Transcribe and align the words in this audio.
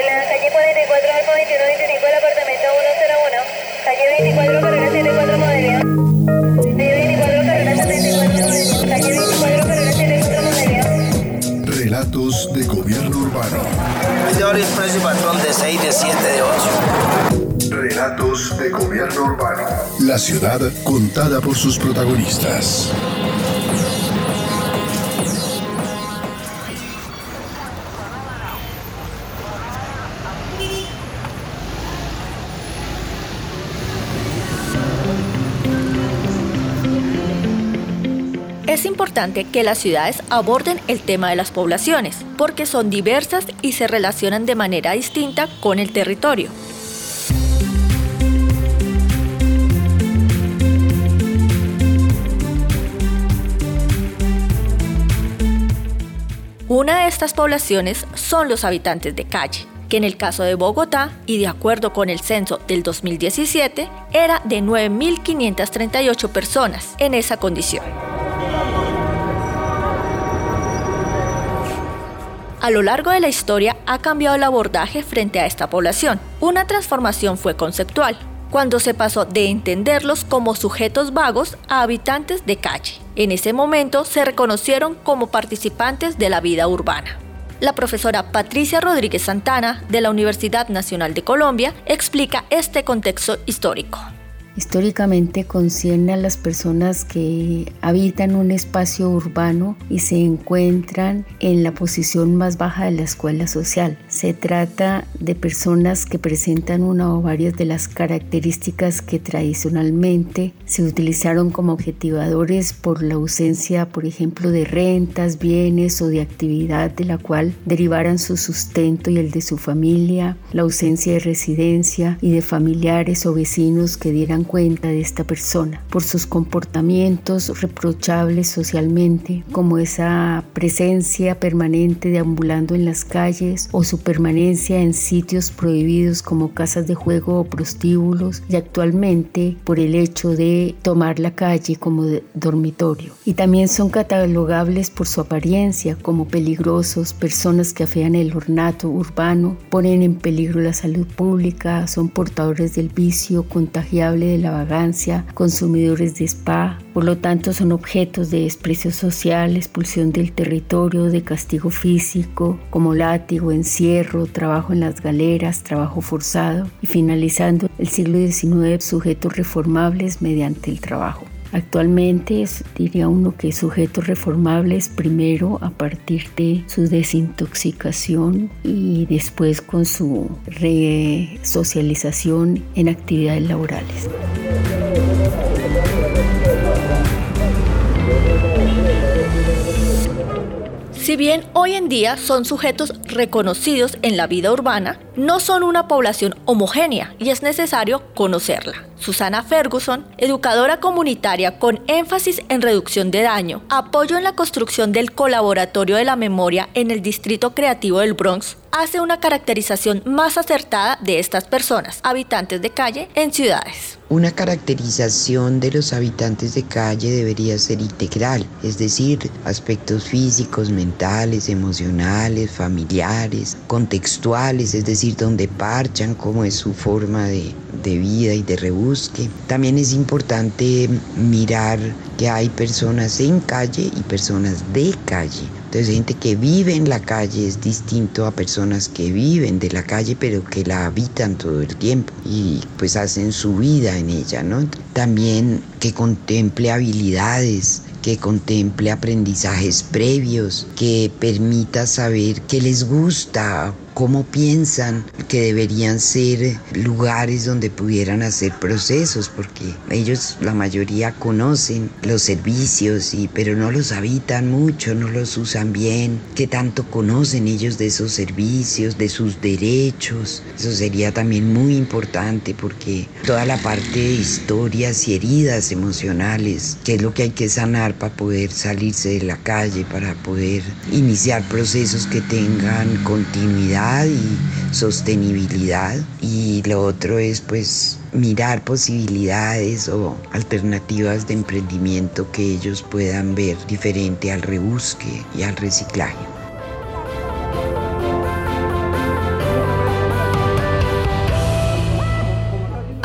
de 0.00 0.06
la 0.06 0.24
calle 0.24 0.48
44 0.50 1.12
al 1.12 1.24
2125 1.26 2.06
del 2.06 2.16
apartamento 2.16 2.66
101. 2.80 3.44
Calle 3.84 4.06
24, 4.20 4.60
carrera 4.60 4.88
74 4.88 5.38
Modelia. 5.38 5.80
Calle 6.76 6.92
24, 7.00 7.44
carrera 7.44 7.76
74 7.76 8.28
Modelia. 8.30 8.80
Calle 8.88 9.12
24, 9.14 9.66
carrera 9.66 9.92
74 9.92 10.42
Modelia. 10.42 10.82
Relatos 11.66 12.52
de 12.54 12.62
gobierno 12.64 13.18
urbano. 13.18 13.60
Vendedor 14.26 14.56
expreso 14.58 14.96
y 14.96 15.00
patrón 15.00 15.42
de 15.42 15.52
6, 15.52 15.82
de 15.82 15.92
7, 15.92 16.16
de 16.22 16.42
8. 16.42 17.70
Relatos 17.70 18.58
de 18.58 18.70
gobierno 18.70 19.24
urbano. 19.24 19.68
La 20.00 20.18
ciudad 20.18 20.60
contada 20.84 21.40
por 21.40 21.56
sus 21.56 21.78
protagonistas. 21.78 22.90
Importante 39.10 39.42
que 39.42 39.64
las 39.64 39.78
ciudades 39.78 40.22
aborden 40.30 40.80
el 40.86 41.00
tema 41.00 41.30
de 41.30 41.36
las 41.36 41.50
poblaciones, 41.50 42.18
porque 42.38 42.64
son 42.64 42.90
diversas 42.90 43.44
y 43.60 43.72
se 43.72 43.88
relacionan 43.88 44.46
de 44.46 44.54
manera 44.54 44.92
distinta 44.92 45.48
con 45.58 45.80
el 45.80 45.90
territorio. 45.90 46.48
Una 56.68 57.00
de 57.00 57.08
estas 57.08 57.34
poblaciones 57.34 58.06
son 58.14 58.48
los 58.48 58.64
habitantes 58.64 59.16
de 59.16 59.24
calle, 59.24 59.66
que 59.88 59.96
en 59.96 60.04
el 60.04 60.16
caso 60.16 60.44
de 60.44 60.54
Bogotá, 60.54 61.10
y 61.26 61.38
de 61.38 61.48
acuerdo 61.48 61.92
con 61.92 62.10
el 62.10 62.20
censo 62.20 62.60
del 62.68 62.84
2017, 62.84 63.88
era 64.12 64.40
de 64.44 64.62
9.538 64.62 66.28
personas 66.28 66.94
en 66.98 67.14
esa 67.14 67.38
condición. 67.38 67.84
A 72.60 72.68
lo 72.70 72.82
largo 72.82 73.10
de 73.10 73.20
la 73.20 73.28
historia 73.28 73.78
ha 73.86 74.00
cambiado 74.00 74.36
el 74.36 74.42
abordaje 74.42 75.02
frente 75.02 75.40
a 75.40 75.46
esta 75.46 75.70
población. 75.70 76.20
Una 76.40 76.66
transformación 76.66 77.38
fue 77.38 77.56
conceptual, 77.56 78.18
cuando 78.50 78.80
se 78.80 78.92
pasó 78.92 79.24
de 79.24 79.46
entenderlos 79.46 80.24
como 80.24 80.54
sujetos 80.54 81.14
vagos 81.14 81.56
a 81.68 81.80
habitantes 81.80 82.44
de 82.44 82.56
calle. 82.56 82.98
En 83.16 83.32
ese 83.32 83.54
momento 83.54 84.04
se 84.04 84.26
reconocieron 84.26 84.94
como 84.94 85.28
participantes 85.28 86.18
de 86.18 86.28
la 86.28 86.42
vida 86.42 86.68
urbana. 86.68 87.18
La 87.60 87.74
profesora 87.74 88.30
Patricia 88.30 88.80
Rodríguez 88.80 89.22
Santana 89.22 89.82
de 89.88 90.02
la 90.02 90.10
Universidad 90.10 90.68
Nacional 90.68 91.14
de 91.14 91.22
Colombia 91.22 91.72
explica 91.86 92.44
este 92.50 92.84
contexto 92.84 93.38
histórico. 93.46 93.98
Históricamente 94.60 95.44
concierne 95.44 96.12
a 96.12 96.18
las 96.18 96.36
personas 96.36 97.06
que 97.06 97.72
habitan 97.80 98.34
un 98.34 98.50
espacio 98.50 99.08
urbano 99.08 99.74
y 99.88 100.00
se 100.00 100.16
encuentran 100.16 101.24
en 101.40 101.62
la 101.62 101.72
posición 101.72 102.36
más 102.36 102.58
baja 102.58 102.84
de 102.84 102.90
la 102.90 103.00
escuela 103.00 103.46
social. 103.46 103.96
Se 104.08 104.34
trata 104.34 105.06
de 105.18 105.34
personas 105.34 106.04
que 106.04 106.18
presentan 106.18 106.82
una 106.82 107.14
o 107.14 107.22
varias 107.22 107.56
de 107.56 107.64
las 107.64 107.88
características 107.88 109.00
que 109.00 109.18
tradicionalmente 109.18 110.52
se 110.66 110.82
utilizaron 110.82 111.48
como 111.48 111.72
objetivadores 111.72 112.74
por 112.74 113.02
la 113.02 113.14
ausencia, 113.14 113.88
por 113.88 114.04
ejemplo, 114.04 114.50
de 114.50 114.66
rentas, 114.66 115.38
bienes 115.38 116.02
o 116.02 116.08
de 116.08 116.20
actividad 116.20 116.90
de 116.90 117.06
la 117.06 117.16
cual 117.16 117.54
derivaran 117.64 118.18
su 118.18 118.36
sustento 118.36 119.08
y 119.08 119.16
el 119.16 119.30
de 119.30 119.40
su 119.40 119.56
familia, 119.56 120.36
la 120.52 120.62
ausencia 120.62 121.14
de 121.14 121.20
residencia 121.20 122.18
y 122.20 122.32
de 122.32 122.42
familiares 122.42 123.24
o 123.24 123.32
vecinos 123.32 123.96
que 123.96 124.12
dieran 124.12 124.44
cuenta 124.50 124.88
de 124.88 125.00
esta 125.00 125.22
persona 125.22 125.80
por 125.90 126.02
sus 126.02 126.26
comportamientos 126.26 127.60
reprochables 127.60 128.48
socialmente, 128.48 129.44
como 129.52 129.78
esa 129.78 130.42
presencia 130.54 131.38
permanente 131.38 132.08
deambulando 132.08 132.74
en 132.74 132.84
las 132.84 133.04
calles 133.04 133.68
o 133.70 133.84
su 133.84 134.00
permanencia 134.00 134.80
en 134.80 134.92
sitios 134.92 135.52
prohibidos 135.52 136.24
como 136.24 136.52
casas 136.52 136.88
de 136.88 136.96
juego 136.96 137.38
o 137.38 137.44
prostíbulos 137.44 138.42
y 138.48 138.56
actualmente 138.56 139.56
por 139.62 139.78
el 139.78 139.94
hecho 139.94 140.30
de 140.30 140.74
tomar 140.82 141.20
la 141.20 141.36
calle 141.36 141.76
como 141.76 142.06
dormitorio. 142.34 143.12
Y 143.24 143.34
también 143.34 143.68
son 143.68 143.88
catalogables 143.88 144.90
por 144.90 145.06
su 145.06 145.20
apariencia 145.20 145.94
como 145.94 146.26
peligrosos, 146.26 147.12
personas 147.12 147.72
que 147.72 147.84
afean 147.84 148.16
el 148.16 148.36
ornato 148.36 148.88
urbano, 148.88 149.56
ponen 149.70 150.02
en 150.02 150.16
peligro 150.16 150.60
la 150.60 150.72
salud 150.72 151.06
pública, 151.06 151.86
son 151.86 152.08
portadores 152.08 152.74
del 152.74 152.88
vicio 152.88 153.44
contagiable 153.44 154.29
de 154.30 154.38
la 154.38 154.50
vagancia, 154.50 155.24
consumidores 155.34 156.16
de 156.16 156.24
spa, 156.24 156.78
por 156.94 157.04
lo 157.04 157.18
tanto 157.18 157.52
son 157.52 157.72
objetos 157.72 158.30
de 158.30 158.40
desprecio 158.40 158.90
social, 158.90 159.56
expulsión 159.56 160.12
del 160.12 160.32
territorio, 160.32 161.04
de 161.04 161.22
castigo 161.22 161.70
físico, 161.70 162.58
como 162.70 162.94
látigo, 162.94 163.52
encierro, 163.52 164.26
trabajo 164.26 164.72
en 164.72 164.80
las 164.80 165.00
galeras, 165.00 165.62
trabajo 165.62 166.00
forzado 166.00 166.68
y 166.82 166.86
finalizando 166.86 167.68
el 167.78 167.88
siglo 167.88 168.18
XIX 168.18 168.82
sujetos 168.82 169.36
reformables 169.36 170.22
mediante 170.22 170.70
el 170.70 170.80
trabajo. 170.80 171.29
Actualmente 171.52 172.44
diría 172.76 173.08
uno 173.08 173.34
que 173.36 173.50
sujetos 173.52 174.06
reformables 174.06 174.88
primero 174.88 175.58
a 175.62 175.70
partir 175.70 176.28
de 176.36 176.62
su 176.66 176.88
desintoxicación 176.88 178.50
y 178.62 179.06
después 179.06 179.60
con 179.60 179.84
su 179.84 180.30
resocialización 180.46 182.62
en 182.76 182.88
actividades 182.88 183.48
laborales. 183.48 184.08
Si 190.92 191.16
bien 191.16 191.42
hoy 191.54 191.74
en 191.74 191.88
día 191.88 192.16
son 192.16 192.44
sujetos 192.44 192.94
reconocidos 193.06 193.98
en 194.02 194.16
la 194.16 194.28
vida 194.28 194.52
urbana, 194.52 195.00
no 195.16 195.40
son 195.40 195.64
una 195.64 195.88
población 195.88 196.36
homogénea 196.44 197.16
y 197.18 197.30
es 197.30 197.42
necesario 197.42 198.14
conocerla. 198.14 198.89
Susana 199.00 199.42
Ferguson, 199.42 200.06
educadora 200.18 200.78
comunitaria 200.78 201.58
con 201.58 201.80
énfasis 201.86 202.42
en 202.50 202.60
reducción 202.60 203.10
de 203.10 203.22
daño, 203.22 203.62
apoyo 203.70 204.16
en 204.16 204.24
la 204.24 204.34
construcción 204.34 204.92
del 204.92 205.12
colaboratorio 205.12 205.96
de 205.96 206.04
la 206.04 206.16
memoria 206.16 206.68
en 206.74 206.90
el 206.90 207.00
Distrito 207.00 207.54
Creativo 207.54 208.00
del 208.00 208.14
Bronx, 208.14 208.56
hace 208.72 209.00
una 209.00 209.18
caracterización 209.18 210.02
más 210.04 210.38
acertada 210.38 210.98
de 211.02 211.18
estas 211.18 211.44
personas, 211.44 212.00
habitantes 212.02 212.62
de 212.62 212.70
calle, 212.70 213.08
en 213.14 213.32
ciudades. 213.32 213.98
Una 214.08 214.32
caracterización 214.32 215.60
de 215.60 215.70
los 215.70 215.92
habitantes 215.92 216.54
de 216.54 216.64
calle 216.64 217.10
debería 217.10 217.56
ser 217.58 217.80
integral, 217.80 218.44
es 218.62 218.76
decir, 218.78 219.30
aspectos 219.44 220.04
físicos, 220.04 220.70
mentales, 220.70 221.48
emocionales, 221.48 222.50
familiares, 222.50 223.56
contextuales, 223.66 224.74
es 224.74 224.84
decir, 224.84 225.16
donde 225.16 225.46
parchan, 225.46 226.14
cómo 226.14 226.44
es 226.44 226.54
su 226.54 226.74
forma 226.74 227.26
de, 227.26 227.54
de 227.84 227.98
vida 227.98 228.34
y 228.34 228.42
de 228.42 228.56
rebusque. 228.90 229.30
También 229.46 229.78
es 229.78 229.92
importante 229.92 230.88
mirar 231.16 231.78
que 232.16 232.28
hay 232.28 232.48
personas 232.48 233.20
en 233.20 233.40
calle 233.40 233.90
y 233.94 234.02
personas 234.02 234.72
de 234.72 234.94
calle. 235.04 235.48
Entonces 235.64 235.94
gente 235.94 236.14
que 236.14 236.34
vive 236.36 236.74
en 236.74 236.88
la 236.88 237.00
calle 237.00 237.46
es 237.46 237.60
distinto 237.60 238.26
a 238.26 238.32
personas 238.32 238.88
que 238.88 239.10
viven 239.12 239.58
de 239.58 239.70
la 239.70 239.84
calle 239.84 240.16
pero 240.18 240.42
que 240.44 240.64
la 240.64 240.86
habitan 240.86 241.36
todo 241.36 241.62
el 241.62 241.76
tiempo 241.76 242.12
y 242.24 242.60
pues 242.76 242.96
hacen 242.96 243.32
su 243.32 243.56
vida 243.56 243.96
en 243.96 244.10
ella, 244.10 244.42
¿no? 244.42 244.66
También 244.92 245.62
que 245.78 245.94
contemple 245.94 246.72
habilidades, 246.72 247.82
que 248.02 248.18
contemple 248.18 248.90
aprendizajes 248.90 249.82
previos, 249.82 250.66
que 250.76 251.12
permita 251.18 251.86
saber 251.86 252.42
qué 252.42 252.60
les 252.60 252.84
gusta, 252.84 253.74
cómo 254.00 254.24
piensan 254.24 255.04
que 255.28 255.42
deberían 255.42 256.00
ser 256.00 256.56
lugares 256.72 257.44
donde 257.44 257.68
pudieran 257.68 258.22
hacer 258.22 258.50
procesos, 258.58 259.28
porque 259.28 259.74
ellos 259.90 260.38
la 260.40 260.54
mayoría 260.54 261.12
conocen 261.12 261.90
los 262.00 262.22
servicios, 262.22 263.12
y, 263.12 263.28
pero 263.28 263.54
no 263.56 263.70
los 263.70 263.92
habitan 263.92 264.50
mucho, 264.50 264.94
no 264.94 265.10
los 265.10 265.36
usan 265.36 265.74
bien, 265.74 266.18
qué 266.34 266.46
tanto 266.46 266.90
conocen 266.90 267.46
ellos 267.46 267.76
de 267.76 267.88
esos 267.88 268.12
servicios, 268.12 268.96
de 268.96 269.10
sus 269.10 269.42
derechos. 269.42 270.44
Eso 270.58 270.72
sería 270.72 271.12
también 271.12 271.52
muy 271.52 271.76
importante 271.76 272.54
porque 272.54 273.06
toda 273.26 273.44
la 273.44 273.58
parte 273.58 273.98
de 273.98 274.14
historias 274.14 275.08
y 275.08 275.14
heridas 275.14 275.72
emocionales, 275.72 276.78
que 276.84 276.94
es 276.94 277.02
lo 277.02 277.12
que 277.12 277.24
hay 277.24 277.30
que 277.32 277.50
sanar 277.50 277.98
para 277.98 278.16
poder 278.16 278.50
salirse 278.50 279.10
de 279.10 279.26
la 279.26 279.36
calle, 279.36 279.84
para 279.84 280.14
poder 280.14 280.62
iniciar 280.90 281.46
procesos 281.48 282.06
que 282.06 282.22
tengan 282.22 282.96
continuidad 283.04 283.89
y 284.06 284.74
sostenibilidad. 284.74 285.96
Y 286.20 286.62
lo 286.64 286.82
otro 286.82 287.18
es 287.18 287.40
pues 287.40 287.98
mirar 288.12 288.64
posibilidades 288.64 289.88
o 289.88 290.16
alternativas 290.32 291.26
de 291.26 291.34
emprendimiento 291.34 292.30
que 292.32 292.42
ellos 292.42 292.82
puedan 292.82 293.34
ver 293.34 293.56
diferente 293.66 294.32
al 294.32 294.42
rebusque 294.42 295.22
y 295.36 295.42
al 295.42 295.56
reciclaje. 295.56 296.39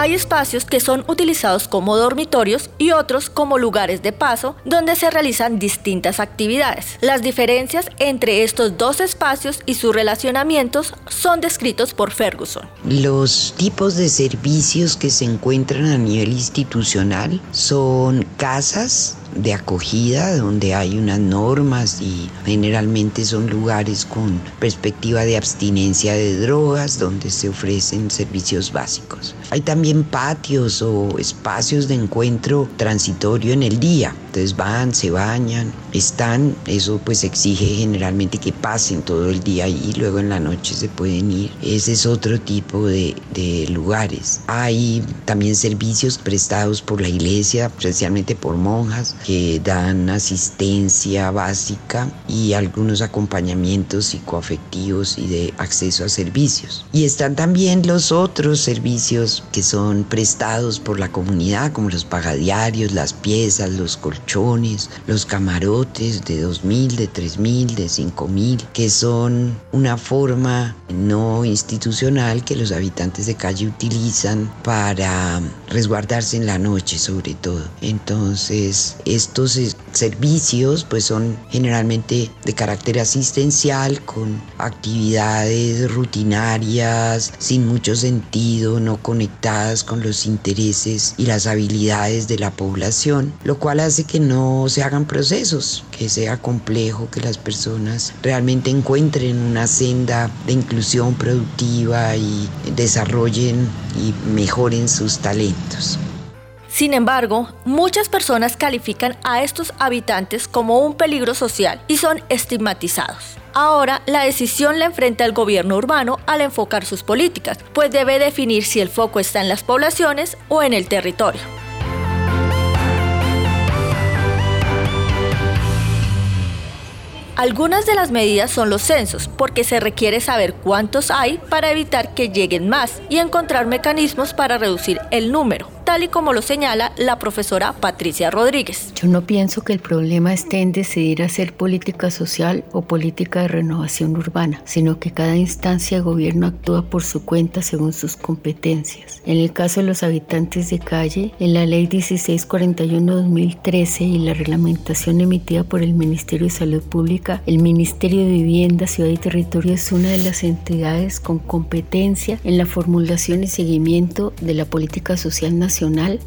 Hay 0.06 0.14
espacios 0.14 0.66
que 0.66 0.80
son 0.80 1.04
utilizados 1.08 1.68
como 1.68 1.98
dormitorios 1.98 2.70
y 2.78 2.92
otros 2.92 3.32
como 3.32 3.58
lugares 3.58 4.04
de 4.04 4.12
paso 4.12 4.56
donde 4.64 4.96
se 4.96 5.10
realizan 5.10 5.58
distintas 5.58 6.20
actividades. 6.20 7.00
Las 7.02 7.24
diferencias 7.24 7.90
entre 7.98 8.44
estos 8.44 8.78
dos 8.78 9.00
espacios 9.00 9.62
y 9.66 9.74
sus 9.74 9.96
relacionamientos 9.96 10.94
son 11.08 11.42
descritos 11.42 11.96
por 11.96 12.12
Ferguson. 12.12 12.70
Los 12.88 13.56
tipos 13.58 13.96
de 13.96 14.10
servicios 14.10 14.96
que 14.96 15.10
se 15.10 15.26
encuentran 15.26 15.86
a 15.86 15.98
nivel 15.98 16.34
institucional 16.34 17.42
son 17.52 18.28
casas, 18.38 19.18
de 19.36 19.54
acogida 19.54 20.36
donde 20.38 20.74
hay 20.74 20.98
unas 20.98 21.20
normas 21.20 22.02
y 22.02 22.30
generalmente 22.46 23.26
son 23.26 23.50
lugares 23.50 24.06
con 24.06 24.42
perspectiva 24.60 25.26
de 25.26 25.38
abstinencia 25.38 26.14
de 26.14 26.40
drogas 26.40 27.00
donde 27.00 27.30
se 27.30 27.50
ofrecen 27.50 28.10
servicios 28.10 28.72
básicos. 28.72 29.36
Hay 29.52 29.62
también 29.62 30.04
patios 30.04 30.82
o 30.82 31.18
espacios 31.20 31.88
de 31.88 31.96
encuentro 31.96 32.70
transitorio 32.78 33.54
en 33.54 33.64
el 33.64 33.80
día. 33.80 34.16
Entonces 34.28 34.58
van, 34.58 34.94
se 34.94 35.12
bañan, 35.12 35.72
están, 35.94 36.56
eso 36.68 37.00
pues 37.04 37.24
exige 37.24 37.66
generalmente 37.66 38.38
que 38.38 38.52
pasen 38.52 39.02
todo 39.02 39.30
el 39.30 39.42
día 39.42 39.68
y 39.68 39.94
luego 39.94 40.20
en 40.20 40.30
la 40.30 40.40
noche 40.40 40.76
se 40.76 40.90
pueden 40.90 41.32
ir. 41.32 41.52
Ese 41.62 41.94
es 41.94 42.06
otro 42.06 42.40
tipo 42.40 42.86
de, 42.86 43.16
de 43.34 43.68
lugares. 43.70 44.42
Hay 44.48 45.04
también 45.24 45.56
servicios 45.56 46.18
prestados 46.18 46.82
por 46.82 47.00
la 47.02 47.08
iglesia, 47.08 47.68
especialmente 47.68 48.36
por 48.36 48.56
monjas, 48.56 49.16
que 49.26 49.60
dan 49.64 50.10
asistencia 50.10 51.32
básica 51.32 52.08
y 52.28 52.54
algunos 52.54 53.02
acompañamientos 53.02 54.06
psicoafectivos 54.08 55.18
y 55.18 55.28
de 55.28 55.54
acceso 55.58 56.06
a 56.06 56.10
servicios. 56.10 56.86
Y 56.94 57.06
están 57.06 57.36
también 57.36 57.88
los 57.88 58.12
otros 58.12 58.60
servicios 58.60 59.44
que 59.52 59.64
son 59.64 60.04
prestados 60.04 60.80
por 60.80 61.00
la 61.00 61.12
comunidad, 61.12 61.72
como 61.72 61.90
los 61.90 62.06
pagadiarios, 62.06 62.92
las 62.92 63.14
piezas, 63.14 63.72
los 63.72 63.98
colchones, 63.98 64.90
los 65.08 65.26
camarotes 65.26 66.24
de 66.26 66.46
2.000, 66.46 66.96
de 66.96 67.10
3.000, 67.12 67.76
de 67.76 67.86
5.000, 67.86 68.68
que 68.74 68.90
son 68.90 69.58
una 69.72 69.98
forma 69.98 70.76
no 70.90 71.46
institucional 71.46 72.44
que 72.44 72.56
los 72.56 72.72
habitantes 72.72 73.26
de 73.26 73.36
calle 73.36 73.68
utilizan 73.68 74.52
para 74.64 75.42
resguardarse 75.70 76.38
en 76.38 76.46
la 76.46 76.60
noche 76.60 77.00
sobre 77.00 77.34
todo. 77.34 77.64
Entonces, 77.82 78.98
estos 79.16 79.60
servicios 79.92 80.86
pues 80.90 81.06
son 81.06 81.38
generalmente 81.50 82.30
de 82.44 82.54
carácter 82.54 83.00
asistencial 83.00 84.02
con 84.02 84.42
actividades 84.58 85.92
rutinarias 85.92 87.34
sin 87.38 87.68
mucho 87.68 87.96
sentido, 87.96 88.80
no 88.80 88.98
conectadas 88.98 89.84
con 89.84 90.02
los 90.02 90.26
intereses 90.26 91.16
y 91.18 91.26
las 91.26 91.48
habilidades 91.48 92.28
de 92.28 92.40
la 92.40 92.52
población, 92.52 93.34
lo 93.44 93.58
cual 93.60 93.80
hace 93.80 94.04
que 94.04 94.20
no 94.20 94.68
se 94.70 94.84
hagan 94.84 95.06
procesos, 95.06 95.84
que 95.98 96.10
sea 96.10 96.42
complejo 96.42 97.10
que 97.10 97.22
las 97.22 97.38
personas 97.38 98.14
realmente 98.22 98.70
encuentren 98.70 99.38
una 99.38 99.68
senda 99.68 100.30
de 100.46 100.54
inclusión 100.54 101.14
productiva 101.16 102.16
y 102.16 102.50
desarrollen 102.76 103.68
y 103.96 104.14
mejoren 104.30 104.90
sus 104.90 105.20
talentos. 105.20 105.98
Sin 106.76 106.94
embargo, 106.94 107.48
muchas 107.64 108.10
personas 108.10 108.58
califican 108.58 109.16
a 109.24 109.42
estos 109.44 109.74
habitantes 109.80 110.50
como 110.50 110.80
un 110.80 110.96
peligro 110.96 111.34
social 111.34 111.82
y 111.88 111.96
son 111.96 112.22
estigmatizados. 112.28 113.38
Ahora, 113.54 114.02
la 114.08 114.26
decisión 114.26 114.78
la 114.78 114.84
enfrenta 114.84 115.24
el 115.24 115.32
gobierno 115.32 115.78
urbano 115.78 116.20
al 116.26 116.42
enfocar 116.42 116.84
sus 116.84 117.02
políticas, 117.02 117.60
pues 117.72 117.92
debe 117.92 118.20
definir 118.20 118.66
si 118.66 118.82
el 118.82 118.90
foco 118.90 119.22
está 119.22 119.40
en 119.40 119.48
las 119.48 119.64
poblaciones 119.64 120.38
o 120.50 120.64
en 120.64 120.74
el 120.74 120.90
territorio. 120.90 121.40
Algunas 127.38 127.86
de 127.86 127.96
las 127.96 128.12
medidas 128.12 128.52
son 128.52 128.70
los 128.70 128.82
censos, 128.82 129.30
porque 129.30 129.64
se 129.64 129.80
requiere 129.80 130.20
saber 130.20 130.54
cuántos 130.54 131.10
hay 131.10 131.38
para 131.50 131.72
evitar 131.72 132.14
que 132.14 132.28
lleguen 132.28 132.68
más 132.68 133.02
y 133.08 133.20
encontrar 133.20 133.66
mecanismos 133.66 134.34
para 134.34 134.58
reducir 134.58 135.00
el 135.12 135.32
número, 135.32 135.70
tal 135.86 136.04
y 136.04 136.08
como 136.08 136.34
lo 136.34 136.42
señala 136.42 136.92
la 136.98 137.20
profesora 137.20 137.74
Patricia 137.74 138.32
Rodríguez. 138.32 138.92
Yo 138.96 139.08
no 139.08 139.22
pienso 139.22 139.62
que 139.62 139.72
el 139.72 139.78
problema 139.80 140.34
esté 140.34 140.62
en 140.62 140.72
decidir 140.72 141.22
hacer 141.22 141.54
política 141.54 142.10
social 142.10 142.64
o 142.72 142.82
política 142.82 143.44
de 143.44 143.50
renovación 143.50 144.18
urbana, 144.18 144.64
sino 144.66 144.98
que 145.00 145.12
cada 145.12 145.36
instancia 145.36 145.98
de 145.98 146.04
gobierno 146.04 146.48
actúa 146.48 146.82
por 146.82 147.04
su 147.04 147.24
cuenta 147.24 147.62
según 147.62 147.94
sus 147.94 148.18
competencias. 148.18 149.22
En 149.28 149.38
el 149.38 149.54
caso 149.54 149.82
de 149.82 149.88
los 149.88 150.02
habitantes 150.02 150.72
de 150.72 150.80
calle, 150.80 151.36
en 151.40 151.54
la 151.54 151.68
ley 151.68 151.88
1641-2013 151.88 154.02
y 154.02 154.18
la 154.20 154.34
reglamentación 154.34 155.22
emitida 155.22 155.64
por 155.64 155.84
el 155.84 155.94
Ministerio 155.94 156.48
de 156.48 156.52
Salud 156.52 156.82
Pública, 156.82 157.44
el 157.46 157.60
Ministerio 157.60 158.22
de 158.22 158.32
Vivienda, 158.32 158.88
Ciudad 158.88 159.12
y 159.12 159.18
Territorio 159.18 159.76
es 159.76 159.92
una 159.92 160.10
de 160.10 160.18
las 160.18 160.44
entidades 160.44 161.20
con 161.20 161.38
competencia 161.38 162.40
en 162.44 162.58
la 162.58 162.66
formulación 162.66 163.44
y 163.44 163.48
seguimiento 163.48 164.34
de 164.42 164.56
la 164.56 164.66
política 164.66 165.16
social 165.16 165.60
nacional 165.60 165.75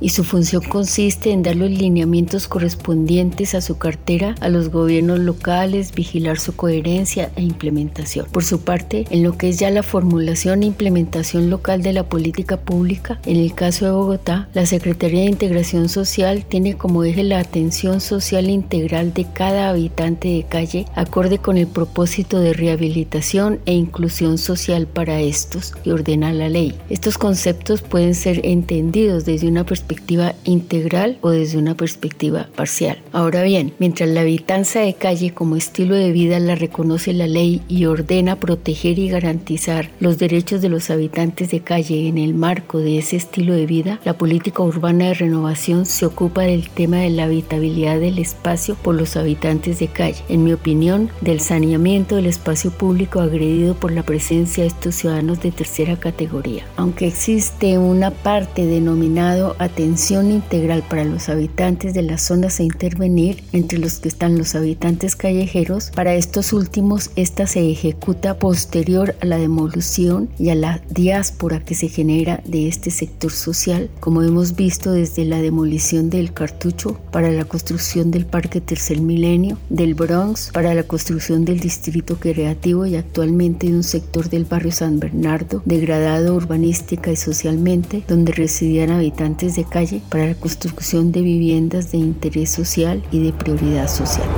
y 0.01 0.11
su 0.11 0.25
función 0.25 0.63
consiste 0.63 1.31
en 1.31 1.43
dar 1.43 1.57
los 1.57 1.71
lineamientos 1.71 2.49
correspondientes 2.49 3.55
a 3.55 3.63
su 3.63 3.79
cartera 3.79 4.35
a 4.41 4.51
los 4.51 4.69
gobiernos 4.69 5.21
locales, 5.21 5.95
vigilar 5.95 6.39
su 6.39 6.55
coherencia 6.55 7.31
e 7.35 7.43
implementación. 7.43 8.27
Por 8.31 8.45
su 8.45 8.61
parte, 8.61 9.07
en 9.11 9.23
lo 9.23 9.39
que 9.39 9.49
es 9.49 9.59
ya 9.59 9.71
la 9.71 9.83
formulación 9.83 10.63
e 10.63 10.67
implementación 10.67 11.49
local 11.49 11.83
de 11.83 11.95
la 11.95 12.05
política 12.05 12.59
pública, 12.59 13.21
en 13.25 13.37
el 13.37 13.55
caso 13.55 13.87
de 13.87 13.93
Bogotá, 13.93 14.49
la 14.53 14.67
Secretaría 14.67 15.21
de 15.21 15.31
Integración 15.31 15.89
Social 15.89 16.45
tiene 16.47 16.75
como 16.75 17.05
eje 17.05 17.23
la 17.23 17.39
atención 17.39 18.03
social 18.03 18.51
integral 18.51 19.15
de 19.15 19.27
cada 19.33 19.71
habitante 19.71 20.29
de 20.29 20.43
calle 20.43 20.85
acorde 20.95 21.39
con 21.39 21.57
el 21.57 21.67
propósito 21.67 22.41
de 22.41 22.53
rehabilitación 22.53 23.61
e 23.65 23.73
inclusión 23.73 24.37
social 24.37 24.87
para 24.87 25.21
estos 25.21 25.73
que 25.73 25.93
ordena 25.93 26.33
la 26.35 26.51
ley. 26.51 26.75
Estos 26.91 27.17
conceptos 27.17 27.81
pueden 27.81 28.15
ser 28.15 28.45
entendidos 28.45 29.25
desde 29.39 29.53
una 29.53 29.65
perspectiva 29.65 30.35
integral 30.43 31.17
o 31.21 31.31
desde 31.31 31.59
una 31.59 31.77
perspectiva 31.77 32.49
parcial. 32.57 32.99
Ahora 33.13 33.45
bien, 33.45 33.73
mientras 33.79 34.09
la 34.09 34.23
habitanza 34.23 34.81
de 34.81 34.95
calle 34.95 35.33
como 35.33 35.55
estilo 35.55 35.95
de 35.95 36.11
vida 36.11 36.41
la 36.41 36.57
reconoce 36.57 37.13
la 37.13 37.29
ley 37.29 37.63
y 37.69 37.85
ordena 37.85 38.35
proteger 38.35 38.99
y 38.99 39.09
garantizar 39.09 39.91
los 40.01 40.19
derechos 40.19 40.61
de 40.61 40.71
los 40.71 40.91
habitantes 40.91 41.53
de 41.53 41.61
calle 41.61 42.09
en 42.09 42.19
el 42.19 42.35
marco 42.35 42.79
de 42.81 42.99
ese 42.99 43.15
estilo 43.15 43.55
de 43.55 43.67
vida, 43.67 44.01
la 44.05 44.19
política 44.19 44.61
urbana 44.65 45.07
de 45.07 45.15
renovación 45.15 45.87
se 45.87 46.05
ocupa 46.05 46.43
del 46.43 46.69
tema 46.69 46.97
de 46.97 47.11
la 47.11 47.25
habitabilidad 47.25 48.01
del 48.01 48.19
espacio 48.19 48.75
por 48.75 48.97
los 48.97 49.17
habitantes 49.17 49.79
de 49.79 49.87
calle. 49.87 50.25
En 50.29 50.43
mi 50.43 50.53
opinión, 50.53 51.11
del 51.21 51.39
saneamiento 51.39 52.17
del 52.17 52.27
espacio 52.27 52.73
público 52.73 53.21
agredido 53.21 53.75
por 53.75 53.93
la 53.93 54.03
presencia 54.03 54.65
de 54.65 54.69
estos 54.69 54.97
ciudadanos 54.97 55.41
de 55.41 55.53
tercera 55.53 55.97
categoría. 55.97 56.65
Aunque 56.77 57.07
existe 57.07 57.79
una 57.79 58.11
parte 58.11 58.67
denominada 58.67 59.28
denominado 59.29 59.57
Atención 59.59 60.31
Integral 60.31 60.83
para 60.89 61.05
los 61.05 61.29
habitantes 61.29 61.95
de 61.95 62.03
las 62.03 62.23
zonas 62.23 62.61
a 62.61 62.63
intervenir, 62.63 63.43
entre 63.53 63.79
los 63.79 63.99
que 63.99 64.09
están 64.09 64.39
los 64.39 64.55
habitantes 64.55 65.17
callejeros. 65.17 65.91
Para 65.95 66.15
estos 66.15 66.53
últimos, 66.53 67.11
esta 67.17 67.47
se 67.47 67.71
ejecuta 67.71 68.39
posterior 68.39 69.17
a 69.21 69.27
la 69.27 69.39
demolición 69.39 70.29
y 70.39 70.51
a 70.51 70.55
la 70.55 70.81
diáspora 70.91 71.61
que 71.61 71.75
se 71.75 71.89
genera 71.89 72.43
de 72.47 72.69
este 72.69 72.91
sector 72.91 73.33
social, 73.33 73.91
como 74.01 74.23
hemos 74.23 74.57
visto 74.57 74.93
desde 74.93 75.25
la 75.25 75.43
demolición 75.43 76.11
del 76.11 76.33
cartucho 76.33 76.99
para 77.13 77.31
la 77.31 77.45
construcción 77.45 78.11
del 78.11 78.27
Parque 78.27 78.61
Tercer 78.61 79.01
Milenio, 79.01 79.59
del 79.69 79.95
Bronx 79.95 80.51
para 80.53 80.75
la 80.75 80.85
construcción 80.85 81.45
del 81.45 81.61
Distrito 81.61 82.17
Creativo 82.19 82.87
y 82.87 82.97
actualmente 82.97 83.67
de 83.67 83.75
un 83.75 83.83
sector 83.83 84.31
del 84.31 84.45
barrio 84.45 84.73
San 84.73 85.01
Bernardo, 85.01 85.63
degradado 85.65 86.35
urbanística 86.35 87.11
y 87.11 87.17
socialmente, 87.17 88.05
donde 88.09 88.33
residían 88.33 88.91
habitantes 88.91 89.18
de 89.19 89.65
calle 89.65 90.01
para 90.09 90.27
la 90.27 90.35
construcción 90.35 91.11
de 91.11 91.23
viviendas 91.23 91.91
de 91.91 91.99
interés 91.99 92.51
social 92.51 93.03
y 93.11 93.19
de 93.21 93.33
prioridad 93.33 93.89
social. 93.89 94.29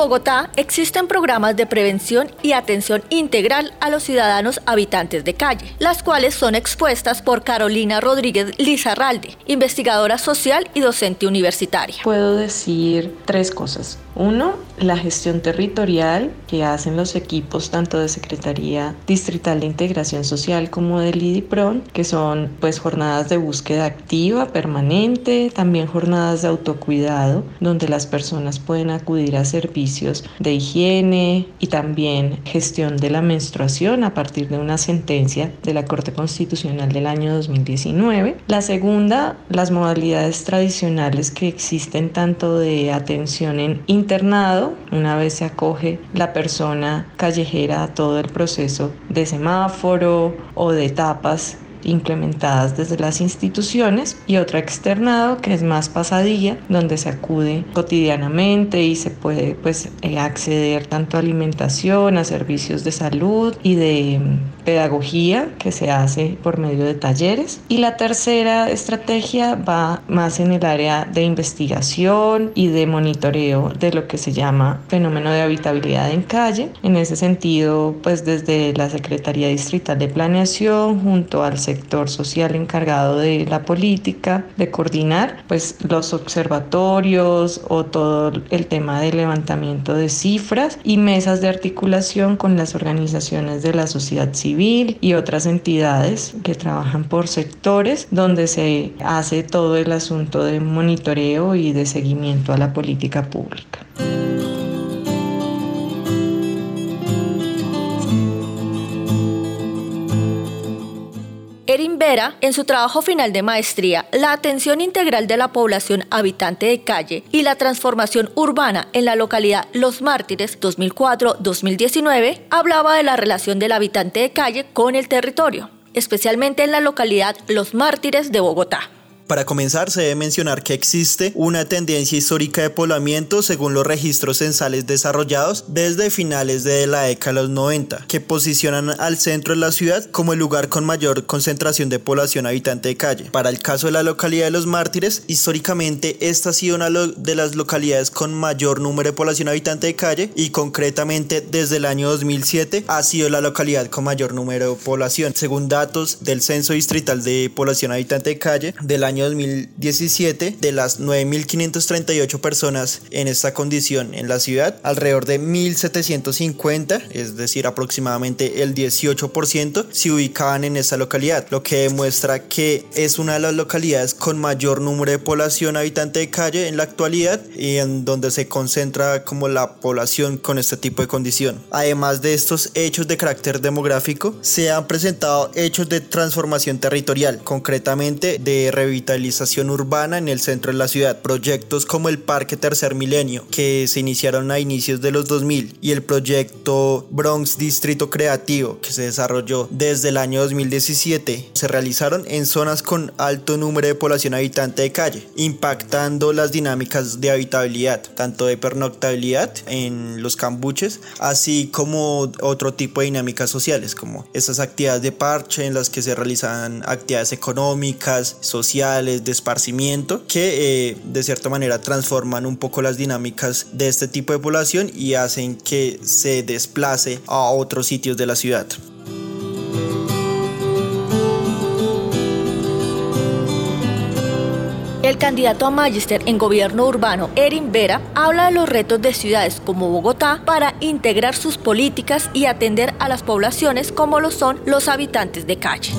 Bogotá 0.00 0.48
existen 0.56 1.08
programas 1.08 1.58
de 1.58 1.66
prevención 1.66 2.30
y 2.42 2.52
atención 2.52 3.02
integral 3.10 3.74
a 3.80 3.90
los 3.90 4.02
ciudadanos 4.02 4.62
habitantes 4.64 5.26
de 5.26 5.34
calle, 5.34 5.74
las 5.78 6.02
cuales 6.02 6.34
son 6.34 6.54
expuestas 6.54 7.20
por 7.20 7.44
Carolina 7.44 8.00
Rodríguez 8.00 8.58
Lizarralde, 8.58 9.36
investigadora 9.46 10.16
social 10.16 10.70
y 10.72 10.80
docente 10.80 11.26
universitaria. 11.26 11.96
Puedo 12.02 12.34
decir 12.36 13.14
tres 13.26 13.50
cosas. 13.50 13.98
Uno, 14.14 14.54
la 14.78 14.96
gestión 14.96 15.40
territorial 15.40 16.30
que 16.48 16.64
hacen 16.64 16.96
los 16.96 17.14
equipos 17.14 17.70
tanto 17.70 17.98
de 17.98 18.08
Secretaría 18.08 18.94
Distrital 19.06 19.60
de 19.60 19.66
Integración 19.66 20.24
Social 20.24 20.68
como 20.68 21.00
del 21.00 21.22
IDIPRON, 21.22 21.82
que 21.92 22.04
son 22.04 22.50
pues 22.58 22.80
jornadas 22.80 23.28
de 23.28 23.36
búsqueda 23.36 23.84
activa, 23.84 24.48
permanente, 24.48 25.50
también 25.54 25.86
jornadas 25.86 26.42
de 26.42 26.48
autocuidado, 26.48 27.44
donde 27.60 27.88
las 27.88 28.06
personas 28.06 28.58
pueden 28.58 28.90
acudir 28.90 29.36
a 29.36 29.44
servicios 29.44 29.89
de 30.38 30.52
higiene 30.52 31.46
y 31.58 31.66
también 31.66 32.38
gestión 32.44 32.96
de 32.96 33.10
la 33.10 33.22
menstruación 33.22 34.04
a 34.04 34.14
partir 34.14 34.48
de 34.48 34.58
una 34.58 34.78
sentencia 34.78 35.52
de 35.62 35.74
la 35.74 35.84
Corte 35.84 36.12
Constitucional 36.12 36.92
del 36.92 37.06
año 37.06 37.34
2019. 37.34 38.36
La 38.46 38.62
segunda, 38.62 39.36
las 39.48 39.70
modalidades 39.72 40.44
tradicionales 40.44 41.32
que 41.32 41.48
existen 41.48 42.10
tanto 42.10 42.58
de 42.58 42.92
atención 42.92 43.58
en 43.58 43.82
internado, 43.86 44.74
una 44.92 45.16
vez 45.16 45.34
se 45.34 45.44
acoge 45.44 45.98
la 46.14 46.32
persona 46.32 47.12
callejera 47.16 47.82
a 47.82 47.92
todo 47.92 48.20
el 48.20 48.28
proceso 48.28 48.92
de 49.08 49.26
semáforo 49.26 50.36
o 50.54 50.72
de 50.72 50.84
etapas 50.84 51.58
implementadas 51.84 52.76
desde 52.76 52.98
las 52.98 53.20
instituciones 53.20 54.16
y 54.26 54.36
otra 54.36 54.58
externado 54.58 55.38
que 55.38 55.54
es 55.54 55.62
más 55.62 55.88
pasadilla 55.88 56.58
donde 56.68 56.96
se 56.96 57.08
acude 57.08 57.64
cotidianamente 57.72 58.82
y 58.82 58.96
se 58.96 59.10
puede 59.10 59.54
pues 59.54 59.88
eh, 60.02 60.18
acceder 60.18 60.86
tanto 60.86 61.16
a 61.16 61.20
alimentación, 61.20 62.18
a 62.18 62.24
servicios 62.24 62.84
de 62.84 62.92
salud 62.92 63.56
y 63.62 63.74
de 63.74 64.20
pedagogía 64.64 65.48
que 65.58 65.72
se 65.72 65.90
hace 65.90 66.38
por 66.42 66.58
medio 66.58 66.84
de 66.84 66.94
talleres. 66.94 67.60
Y 67.68 67.78
la 67.78 67.96
tercera 67.96 68.70
estrategia 68.70 69.54
va 69.54 70.02
más 70.08 70.40
en 70.40 70.52
el 70.52 70.64
área 70.64 71.04
de 71.04 71.22
investigación 71.22 72.52
y 72.54 72.68
de 72.68 72.86
monitoreo 72.86 73.70
de 73.78 73.92
lo 73.92 74.06
que 74.06 74.18
se 74.18 74.32
llama 74.32 74.80
fenómeno 74.88 75.30
de 75.30 75.42
habitabilidad 75.42 76.10
en 76.10 76.22
calle. 76.22 76.70
En 76.82 76.96
ese 76.96 77.16
sentido 77.16 77.96
pues 78.02 78.24
desde 78.24 78.72
la 78.74 78.90
Secretaría 78.90 79.48
Distrital 79.48 79.98
de 79.98 80.08
Planeación 80.08 81.00
junto 81.00 81.42
al 81.42 81.58
sector 81.58 82.08
social 82.08 82.54
encargado 82.54 83.18
de 83.18 83.46
la 83.46 83.62
política, 83.62 84.44
de 84.56 84.70
coordinar 84.70 85.44
pues 85.48 85.76
los 85.88 86.12
observatorios 86.12 87.62
o 87.68 87.84
todo 87.84 88.32
el 88.50 88.66
tema 88.66 89.00
de 89.00 89.12
levantamiento 89.12 89.94
de 89.94 90.08
cifras 90.08 90.78
y 90.84 90.96
mesas 90.96 91.40
de 91.40 91.48
articulación 91.48 92.36
con 92.36 92.56
las 92.56 92.74
organizaciones 92.74 93.62
de 93.62 93.74
la 93.74 93.86
sociedad 93.86 94.32
civil 94.34 94.49
y 95.00 95.14
otras 95.14 95.46
entidades 95.46 96.34
que 96.42 96.54
trabajan 96.54 97.04
por 97.04 97.28
sectores 97.28 98.08
donde 98.10 98.46
se 98.46 98.92
hace 99.04 99.42
todo 99.42 99.76
el 99.76 99.92
asunto 99.92 100.44
de 100.44 100.60
monitoreo 100.60 101.54
y 101.54 101.72
de 101.72 101.86
seguimiento 101.86 102.52
a 102.52 102.58
la 102.58 102.72
política 102.72 103.30
pública. 103.30 103.80
Vera, 112.00 112.34
en 112.40 112.54
su 112.54 112.64
trabajo 112.64 113.02
final 113.02 113.30
de 113.34 113.42
maestría, 113.42 114.06
La 114.10 114.32
atención 114.32 114.80
integral 114.80 115.26
de 115.26 115.36
la 115.36 115.48
población 115.48 116.06
habitante 116.08 116.64
de 116.64 116.82
calle 116.82 117.24
y 117.30 117.42
la 117.42 117.56
transformación 117.56 118.30
urbana 118.36 118.88
en 118.94 119.04
la 119.04 119.16
localidad 119.16 119.68
Los 119.74 120.00
Mártires 120.00 120.58
2004-2019, 120.58 122.40
hablaba 122.48 122.96
de 122.96 123.02
la 123.02 123.16
relación 123.16 123.58
del 123.58 123.72
habitante 123.72 124.20
de 124.20 124.30
calle 124.30 124.64
con 124.72 124.94
el 124.94 125.08
territorio, 125.08 125.68
especialmente 125.92 126.64
en 126.64 126.72
la 126.72 126.80
localidad 126.80 127.36
Los 127.48 127.74
Mártires 127.74 128.32
de 128.32 128.40
Bogotá. 128.40 128.88
Para 129.30 129.44
comenzar, 129.44 129.92
se 129.92 130.00
debe 130.00 130.16
mencionar 130.16 130.64
que 130.64 130.74
existe 130.74 131.30
una 131.36 131.64
tendencia 131.64 132.18
histórica 132.18 132.62
de 132.62 132.70
poblamiento 132.70 133.42
según 133.42 133.74
los 133.74 133.86
registros 133.86 134.38
censales 134.38 134.88
desarrollados 134.88 135.66
desde 135.68 136.10
finales 136.10 136.64
de 136.64 136.88
la 136.88 137.02
década 137.02 137.34
de 137.34 137.42
los 137.42 137.50
90, 137.50 138.06
que 138.08 138.20
posicionan 138.20 138.90
al 138.98 139.18
centro 139.18 139.54
de 139.54 139.60
la 139.60 139.70
ciudad 139.70 140.04
como 140.06 140.32
el 140.32 140.40
lugar 140.40 140.68
con 140.68 140.84
mayor 140.84 141.26
concentración 141.26 141.88
de 141.90 142.00
población 142.00 142.44
habitante 142.44 142.88
de 142.88 142.96
calle. 142.96 143.30
Para 143.30 143.50
el 143.50 143.60
caso 143.60 143.86
de 143.86 143.92
la 143.92 144.02
localidad 144.02 144.46
de 144.46 144.50
Los 144.50 144.66
Mártires, 144.66 145.22
históricamente 145.28 146.16
esta 146.28 146.50
ha 146.50 146.52
sido 146.52 146.74
una 146.74 146.90
de 146.90 147.34
las 147.36 147.54
localidades 147.54 148.10
con 148.10 148.34
mayor 148.34 148.80
número 148.80 149.10
de 149.10 149.16
población 149.16 149.46
habitante 149.46 149.86
de 149.86 149.94
calle 149.94 150.32
y 150.34 150.50
concretamente 150.50 151.40
desde 151.40 151.76
el 151.76 151.84
año 151.84 152.10
2007 152.10 152.82
ha 152.88 153.00
sido 153.04 153.28
la 153.28 153.40
localidad 153.40 153.86
con 153.86 154.02
mayor 154.02 154.34
número 154.34 154.70
de 154.70 154.74
población. 154.74 155.34
Según 155.36 155.68
datos 155.68 156.24
del 156.24 156.42
Censo 156.42 156.72
Distrital 156.72 157.22
de 157.22 157.48
Población 157.54 157.92
Habitante 157.92 158.30
de 158.30 158.38
Calle 158.40 158.74
del 158.80 159.04
año 159.04 159.19
2017, 159.20 160.56
de 160.60 160.72
las 160.72 161.00
9.538 161.00 162.40
personas 162.40 163.02
en 163.10 163.28
esta 163.28 163.54
condición 163.54 164.14
en 164.14 164.28
la 164.28 164.40
ciudad, 164.40 164.78
alrededor 164.82 165.26
de 165.26 165.40
1.750, 165.40 167.02
es 167.10 167.36
decir, 167.36 167.66
aproximadamente 167.66 168.62
el 168.62 168.74
18%, 168.74 169.86
se 169.90 170.10
ubicaban 170.10 170.64
en 170.64 170.76
esta 170.76 170.96
localidad, 170.96 171.46
lo 171.50 171.62
que 171.62 171.78
demuestra 171.78 172.48
que 172.48 172.86
es 172.94 173.18
una 173.18 173.34
de 173.34 173.40
las 173.40 173.54
localidades 173.54 174.14
con 174.14 174.38
mayor 174.38 174.80
número 174.80 175.12
de 175.12 175.18
población 175.18 175.76
habitante 175.76 176.20
de 176.20 176.30
calle 176.30 176.68
en 176.68 176.76
la 176.76 176.84
actualidad 176.84 177.40
y 177.56 177.76
en 177.76 178.04
donde 178.04 178.30
se 178.30 178.48
concentra 178.48 179.24
como 179.24 179.48
la 179.48 179.76
población 179.76 180.38
con 180.38 180.58
este 180.58 180.76
tipo 180.76 181.02
de 181.02 181.08
condición. 181.08 181.62
Además 181.70 182.22
de 182.22 182.34
estos 182.34 182.70
hechos 182.74 183.08
de 183.08 183.16
carácter 183.16 183.60
demográfico, 183.60 184.34
se 184.40 184.70
han 184.70 184.86
presentado 184.86 185.50
hechos 185.54 185.88
de 185.88 186.00
transformación 186.00 186.78
territorial, 186.78 187.40
concretamente 187.42 188.38
de 188.38 188.70
revitalización 188.70 189.09
urbana 189.70 190.18
en 190.18 190.28
el 190.28 190.40
centro 190.40 190.72
de 190.72 190.78
la 190.78 190.88
ciudad. 190.88 191.20
Proyectos 191.20 191.86
como 191.86 192.08
el 192.08 192.18
Parque 192.18 192.56
Tercer 192.56 192.94
Milenio, 192.94 193.46
que 193.50 193.86
se 193.88 194.00
iniciaron 194.00 194.50
a 194.50 194.58
inicios 194.58 195.00
de 195.00 195.10
los 195.10 195.26
2000, 195.26 195.78
y 195.80 195.92
el 195.92 196.02
proyecto 196.02 197.06
Bronx 197.10 197.58
Distrito 197.58 198.10
Creativo, 198.10 198.80
que 198.80 198.92
se 198.92 199.02
desarrolló 199.02 199.68
desde 199.70 200.10
el 200.10 200.16
año 200.16 200.42
2017, 200.42 201.50
se 201.52 201.68
realizaron 201.68 202.24
en 202.28 202.46
zonas 202.46 202.82
con 202.82 203.12
alto 203.18 203.56
número 203.56 203.88
de 203.88 203.94
población 203.94 204.34
habitante 204.34 204.82
de 204.82 204.92
calle, 204.92 205.26
impactando 205.36 206.32
las 206.32 206.52
dinámicas 206.52 207.20
de 207.20 207.30
habitabilidad, 207.30 208.02
tanto 208.14 208.46
de 208.46 208.56
pernoctabilidad 208.56 209.52
en 209.66 210.22
los 210.22 210.36
cambuches, 210.36 211.00
así 211.18 211.68
como 211.72 212.30
otro 212.40 212.74
tipo 212.74 213.00
de 213.00 213.06
dinámicas 213.06 213.50
sociales, 213.50 213.94
como 213.94 214.28
esas 214.34 214.60
actividades 214.60 215.02
de 215.02 215.12
parche 215.12 215.66
en 215.66 215.74
las 215.74 215.90
que 215.90 216.02
se 216.02 216.14
realizan 216.14 216.82
actividades 216.86 217.32
económicas, 217.32 218.36
sociales, 218.40 218.89
de 218.96 219.32
esparcimiento 219.32 220.26
que 220.26 220.90
eh, 220.90 220.96
de 221.04 221.22
cierta 221.22 221.48
manera 221.48 221.80
transforman 221.80 222.46
un 222.46 222.56
poco 222.56 222.82
las 222.82 222.96
dinámicas 222.96 223.68
de 223.72 223.88
este 223.88 224.08
tipo 224.08 224.32
de 224.32 224.38
población 224.38 224.90
y 224.94 225.14
hacen 225.14 225.56
que 225.56 226.00
se 226.02 226.42
desplace 226.42 227.20
a 227.26 227.50
otros 227.50 227.86
sitios 227.86 228.16
de 228.16 228.26
la 228.26 228.36
ciudad. 228.36 228.66
El 235.02 235.18
candidato 235.18 235.66
a 235.66 235.70
Magister 235.70 236.22
en 236.26 236.38
gobierno 236.38 236.86
urbano, 236.86 237.30
Erin 237.34 237.72
Vera, 237.72 238.00
habla 238.14 238.46
de 238.46 238.52
los 238.52 238.68
retos 238.68 239.02
de 239.02 239.12
ciudades 239.12 239.60
como 239.64 239.88
Bogotá 239.88 240.42
para 240.44 240.74
integrar 240.78 241.34
sus 241.34 241.58
políticas 241.58 242.30
y 242.32 242.44
atender 242.44 242.94
a 243.00 243.08
las 243.08 243.24
poblaciones 243.24 243.90
como 243.90 244.20
lo 244.20 244.30
son 244.30 244.60
los 244.66 244.86
habitantes 244.86 245.48
de 245.48 245.56
calle. 245.56 245.92